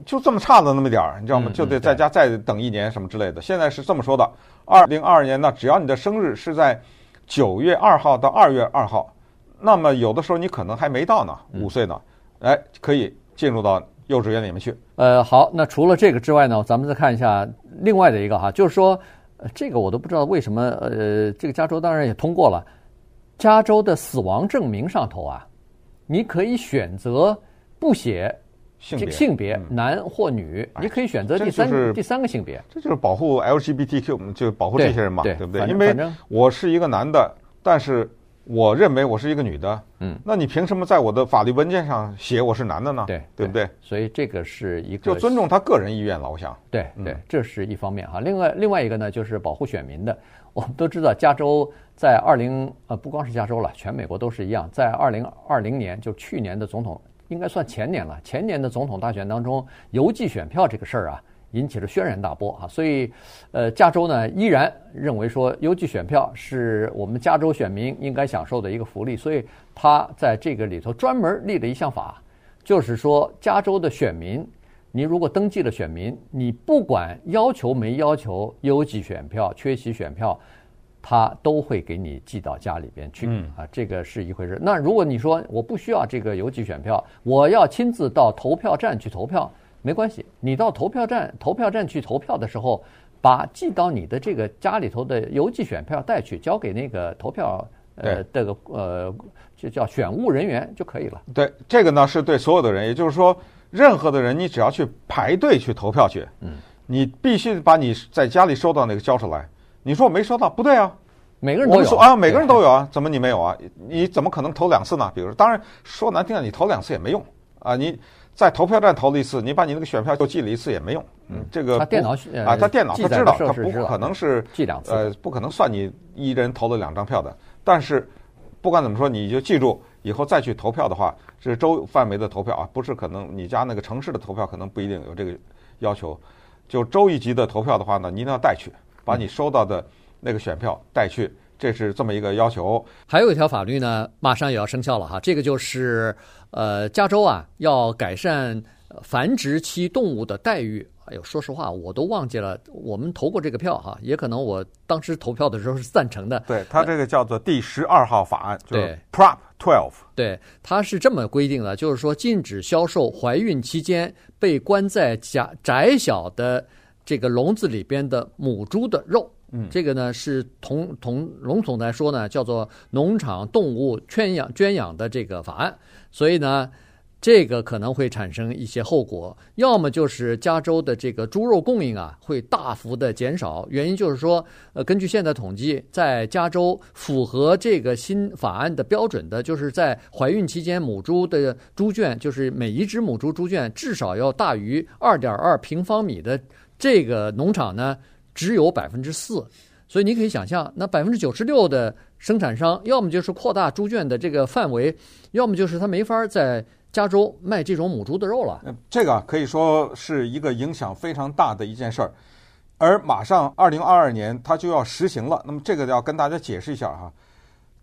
[0.06, 1.50] 就这么差的那么点儿，你知道吗？
[1.52, 3.40] 就得在家再等一年什么之类的。
[3.40, 4.30] 现在是这么说的：
[4.64, 6.80] 二零二二年呢，只要你的生日是在
[7.26, 9.12] 九月二号到二月二号，
[9.60, 12.00] 那么有的时候你可能还没到呢，五岁呢，
[12.40, 14.74] 哎，可以进入到幼稚园里面去。
[14.96, 17.48] 呃，好，那除了这个之外呢，咱们再看一下
[17.80, 18.98] 另外的一个哈，就是说，
[19.54, 22.64] 这个我都不知道为什么，呃，这个加州当然也通过了，
[23.38, 25.46] 加州的死亡证明上头啊，
[26.06, 27.36] 你可以选择。
[27.80, 28.30] 不写
[28.78, 32.62] 性别，性别男或女，你可以选择第三第三个性别。
[32.68, 35.66] 这就是保护 LGBTQ，就保护这些人嘛，对不对？
[35.66, 35.96] 因为
[36.28, 38.06] 我是一个男的，但是
[38.44, 43.04] 我认为我是一个女的，嗯，那你凭什么在我的法律文件上写我是男的呢？
[43.06, 43.68] 对，对不对？
[43.80, 46.56] 所以这个是一个就尊重他个人意愿了，我想。
[46.70, 48.20] 对对，这是一方面哈。
[48.20, 50.18] 另外另外一个呢，就是保护选民的。
[50.52, 57.00] 我们都知道，加州在二零呃，不光是加州了，全美国都是一样，在二零二零年，就去年的总统。
[57.28, 58.18] 应该算前年了。
[58.24, 62.68] 前年的总统大选当中，邮寄选票这个事儿啊，引起了轩然大波啊。
[62.68, 63.12] 所以，
[63.52, 69.16] 呃，加州呢依然认为说，邮寄选票是我们加州选民应该享受的一个福利。
[69.16, 72.22] 所以，他在这个里头专门立了一项法，
[72.62, 74.46] 就是说，加州的选民，
[74.92, 80.38] 你如果登记了选民，你不管要求没要求邮寄选票、缺席选票。
[81.02, 84.58] 他都会给你寄到家里边去啊，这个是一回事。
[84.60, 89.50] 那如果你说我不需要这个邮寄选票，我要亲自到投票站去投票，
[89.82, 90.24] 没关系。
[90.40, 92.82] 你到投票站投票站去投票的时候，
[93.20, 97.66] 把寄到你的这个家里头的邮寄选票带去，交给那个投票
[97.96, 99.14] 呃这个呃
[99.56, 101.20] 就叫选务人员就可以了。
[101.34, 103.36] 对，这个呢是对所有的人，也就是说，
[103.70, 106.52] 任何的人你只要去排队去投票去，嗯，
[106.86, 109.46] 你必须把你在家里收到那个交出来。
[109.82, 110.90] 你说我没收到，不对啊，
[111.40, 113.56] 每个人都有说啊，每个人都有啊，怎么你没有啊？
[113.88, 115.10] 你怎么可能投两次呢？
[115.14, 117.22] 比如说，当然说难听点，你投两次也没用
[117.58, 117.76] 啊。
[117.76, 117.98] 你
[118.34, 121.04] 在投票站投了一次，你把你那个选票又记了一次也没用。
[121.28, 122.10] 嗯，这个他电脑
[122.46, 127.36] 啊，他电脑他知道，他不不可能是记两次，呃，不可能算你一人投了两张票的。
[127.62, 128.08] 但是
[128.60, 135.36] 不管怎么说，你就记住，以后再去投票的话，是州范围的投票啊，不是可能你家那个城市的投票可能不一定有这个
[135.80, 136.18] 要求。
[136.68, 138.72] 就州一级的投票的话呢，你一定要带去。
[139.02, 139.84] 把你收到的
[140.20, 142.84] 那个选票带去，这是这么一个要求。
[143.06, 145.20] 还有一条法律呢，马上也要生效了哈。
[145.20, 146.16] 这个就是
[146.50, 148.60] 呃，加州啊要改善
[149.02, 150.84] 繁殖期动物的待遇。
[151.04, 156.42] 哎呦，说实话，我都忘记了，我们投过这个票哈，也可能我当时投票的时候是赞成的。
[156.46, 159.92] 对，它这个叫做第十二号法案，就是 Prop Twelve。
[160.14, 166.64] 对，它是这么规定的，就是说禁止销售怀孕期间被关在狭窄小的。
[167.02, 175.76] 这个笼子里边的母猪的肉，嗯，这个呢是同同笼统来说呢，叫做农场动物圈养圈养的这个法案。
[176.10, 176.70] 所以呢，
[177.20, 183.66] 这个可能会产生一些后果，要么就是加州的这个猪肉供应啊会大幅的减少。
[183.70, 196.40] 原因就是说，呃，根据现在统计，在加州符合这个新法案的标准的，就是在怀孕期间母猪的猪圈，就是每一只母猪猪圈至少要大于二点二平方米的
[196.78, 197.98] 这个农场呢，
[198.34, 199.46] 只有百分之四。
[199.88, 204.96] 所以你可以想象，那百分之九十六的生产商，要么就是扩大猪圈的这个范围，
[205.32, 206.64] 要么就是他没法在。
[206.92, 208.60] 加州卖这种母猪的肉了，
[208.90, 212.12] 这个可以说是一个影响非常大的一件事儿，
[212.78, 215.40] 而马上二零二二年它就要实行了。
[215.46, 217.12] 那么这个要跟大家解释一下哈，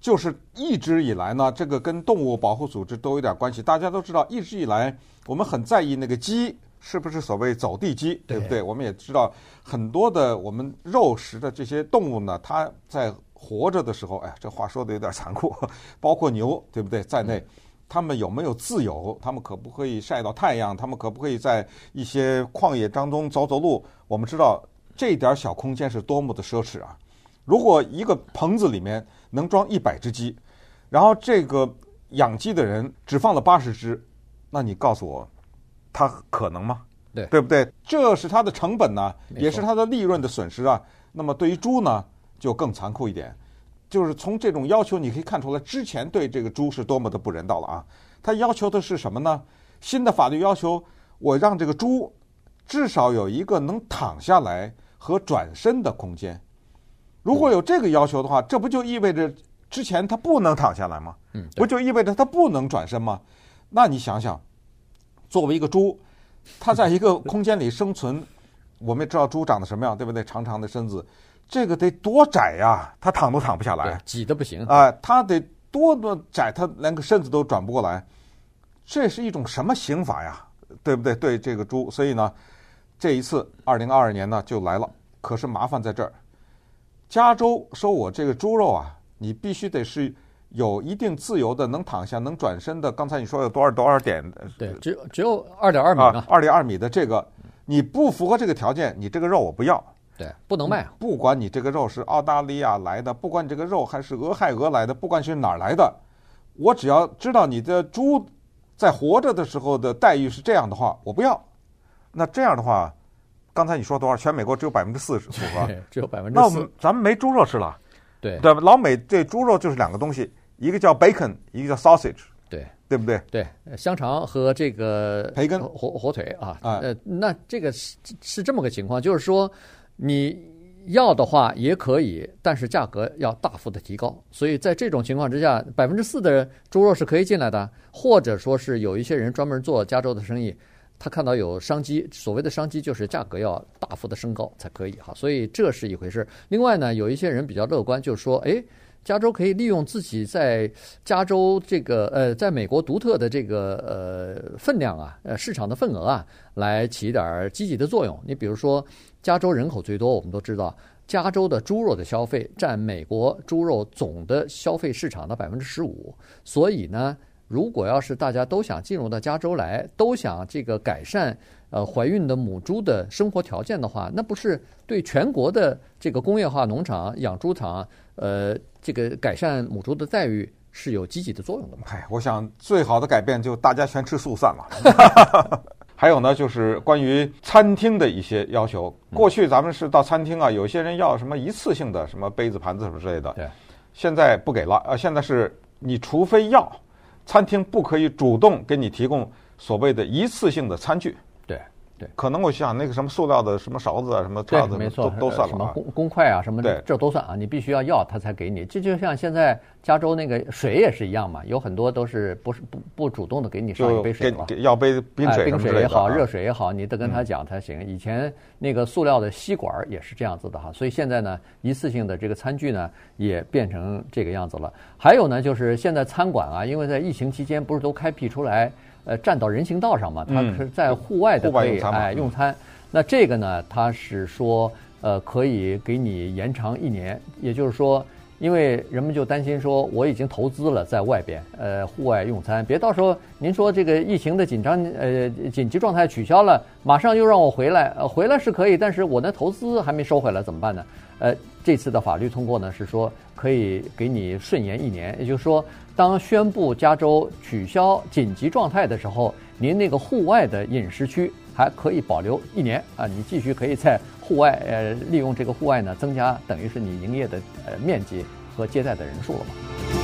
[0.01, 3.61] 就是一直以来呢，这个跟动物保护组织都有点关系。
[3.61, 4.93] 大家都知道，一直以来
[5.25, 8.61] 我们很在意那个鸡是不是所谓走地鸡，对不对？
[8.61, 9.31] 我们也知道
[9.63, 15.55] 很多的我们肉食的这些动物呢，它在活着的时候，哎，这话说的有点残酷，
[15.99, 17.03] 包括牛，对不对？
[17.03, 17.45] 在内。
[17.89, 19.17] 他们有没有自由？
[19.21, 20.75] 他们可不可以晒到太阳？
[20.75, 23.81] 他们可不可以在一些旷野当中走走路？
[24.09, 24.61] 我们知道
[24.93, 26.97] 这点小空间是多么的奢侈啊！
[27.45, 30.35] 如果一个棚子里面能装一百只鸡，
[30.89, 31.73] 然后这个
[32.09, 34.05] 养鸡的人只放了八十只，
[34.49, 35.25] 那你告诉我，
[35.97, 36.83] 他可能吗？
[37.11, 37.67] 对，对不对？
[37.83, 40.79] 这是它的成本呢，也是它的利润的损失啊。
[41.11, 42.05] 那么对于猪呢，
[42.37, 43.35] 就更残酷一点。
[43.89, 47.85] 就是从这种要求，你可以看出来，之前对这个猪是多么的不人道了啊！
[48.21, 49.41] 它要求的是什么呢？
[49.81, 50.83] 新的法律要求，
[51.17, 52.13] 我让这个猪
[52.67, 56.39] 至少有一个能躺下来和转身的空间。
[57.23, 59.33] 如果有这个要求的话，这不就意味着
[59.67, 61.15] 之前它不能躺下来吗？
[61.33, 63.19] 嗯，不就意味着它不能转身吗？
[63.69, 64.39] 那你想想，
[65.29, 65.99] 作为一个猪，
[66.59, 68.23] 它在一个空间里生存，
[68.79, 70.23] 我们也知道猪长得什么样，对不对？
[70.23, 71.05] 长长的身子。
[71.47, 74.91] 这个得多窄呀，它躺都躺不下来，挤得不行啊！
[75.01, 75.39] 它得
[75.71, 78.05] 多多窄，它连个身子都转不过来。
[78.85, 80.45] 这是一种什么刑法呀？
[80.83, 81.15] 对不对？
[81.15, 82.33] 对这个猪，所以呢，
[82.99, 84.89] 这一次二零二二年呢就来了。
[85.21, 86.11] 可是麻烦在这儿，
[87.07, 90.13] 加州说我这个猪肉啊，你必须得是
[90.49, 92.91] 有一定自由的，能躺下、能转身的。
[92.91, 94.23] 刚才你说有多少多少点？
[94.57, 97.25] 对，只有只有二点二米啊，二点二米的这个，
[97.65, 99.83] 你不符合这个条件，你这个肉我不要。
[100.17, 100.87] 对，不能卖。
[100.97, 105.93] 不管你这个肉是澳大利亚来的，不管你这个肉还是俄亥俄来的，不管是哪儿来的，
[106.55, 108.25] 我只要知道你的猪
[108.75, 111.39] 在活着的时候的待遇是这样的话，我不要。
[112.11, 112.91] 那这样的话，
[113.53, 114.17] 刚才你说多少？
[114.17, 116.41] 全美国只有百分之四十符合， 只有百分之四。
[116.41, 117.77] 那我们咱们没猪肉吃了。
[118.19, 122.23] 对对，老美这猪肉就是两个东西，一个叫 bacon，一个叫 sausage。
[122.49, 123.21] 对，对不对？
[123.31, 123.47] 对，
[123.77, 126.57] 香肠和这个培根、火火腿啊。
[126.61, 129.51] 啊，呃，那这个是是这么个情况，就是说。
[129.99, 130.39] 你
[130.89, 134.15] 要的话也可以，但是价格要大幅的提高。
[134.29, 140.55] 所以在这种情况之下，百分之四的猪肉是可以进来的，或者说是有一些人专门做加州的生意，
[140.99, 145.11] 他看到有商机，所谓的商机就是价格要大幅的升高才可以哈。
[145.15, 146.27] 所以这是一回事。
[146.49, 148.63] 另外呢，有一些人比较乐观，就是说，哎。
[149.07, 150.69] 加州可以利用自己在
[151.05, 158.19] 加州这个呃，在美国独特的这个呃分量啊，呃市场的份额啊，来起一点积极的作用。
[158.25, 158.85] 你比如说，
[159.23, 160.75] 加州人口最多，我们都知道，
[161.07, 166.13] 加州的猪肉的消费占美国猪肉总的消费市场的百分之十五。
[166.43, 167.15] 所以呢，
[167.47, 171.37] 如果要是大家都想进入到加州来，都想这个改善
[171.69, 178.57] 呃怀孕的母猪的生活条件的话，那不是对全国的这个工业化农场养猪场呃。
[178.79, 181.83] 这个改善母猪的待遇是有积极的作用的吗？
[181.89, 185.61] 哎，我想最好的改变就大家全吃素算了。
[185.93, 188.89] 还有呢，就是关于餐厅的一些要求。
[189.13, 193.33] 过去咱们是到餐厅啊，有些人要什么一次性的什么杯子、盘子什么之类的。
[193.33, 193.45] 对。
[193.91, 194.81] 现在不给了。
[194.87, 196.71] 呃，现在是你除非要，
[197.25, 201.17] 餐厅不可以主动给你提供所谓的一次性的餐具。
[201.97, 205.57] 对，可能我想那个什么塑料的什么勺子啊，什么叉子，没错，都都算了啊。
[205.57, 207.35] 什么公公筷啊，什么对，这都算啊。
[207.35, 208.65] 你必须要要他才给你。
[208.65, 214.45] 这就像现在加州那个水也是一样嘛，有很多都是不是不不主动的给你上一杯水嘛。
[214.57, 217.83] 要杯冰水，冰水也好，热水也好，你得跟他讲才行。
[217.87, 224.71] 以前那个塑料的吸管也是这样子的哈，所以现在呢，一次性的这个餐具呢也变成这个样子了。
[224.97, 228.71] 还有呢，就是现在餐馆啊，因为在疫情期间不是都开辟出来。
[229.07, 232.53] 呃，站到人行道上嘛，他是在户外的可以哎用餐。
[232.91, 238.05] 那这个呢，他是说呃可以给你延长一年，也就是说
[238.39, 250.85] 因为人们就担心说，我已经投资了在外边，呃，户外用餐，别到时候您说这个疫情的紧张，呃，紧急状态取消了，马上又让我回来，呃，回来是可以，但是我的投资还没收回来，怎么办呢？
[251.19, 251.33] 呃，
[251.67, 255.65] 这次的法律通过呢，是说可以给你顺延一年，也就是说，
[255.97, 268.23] 当宣布加州取消紧急状态的时候，您那个户外的饮食区还可以保留一年啊，你继续可以在户外呃利用这个户外呢，增加等于是你营业的呃面积
[268.55, 269.96] 和接待的人数了嘛。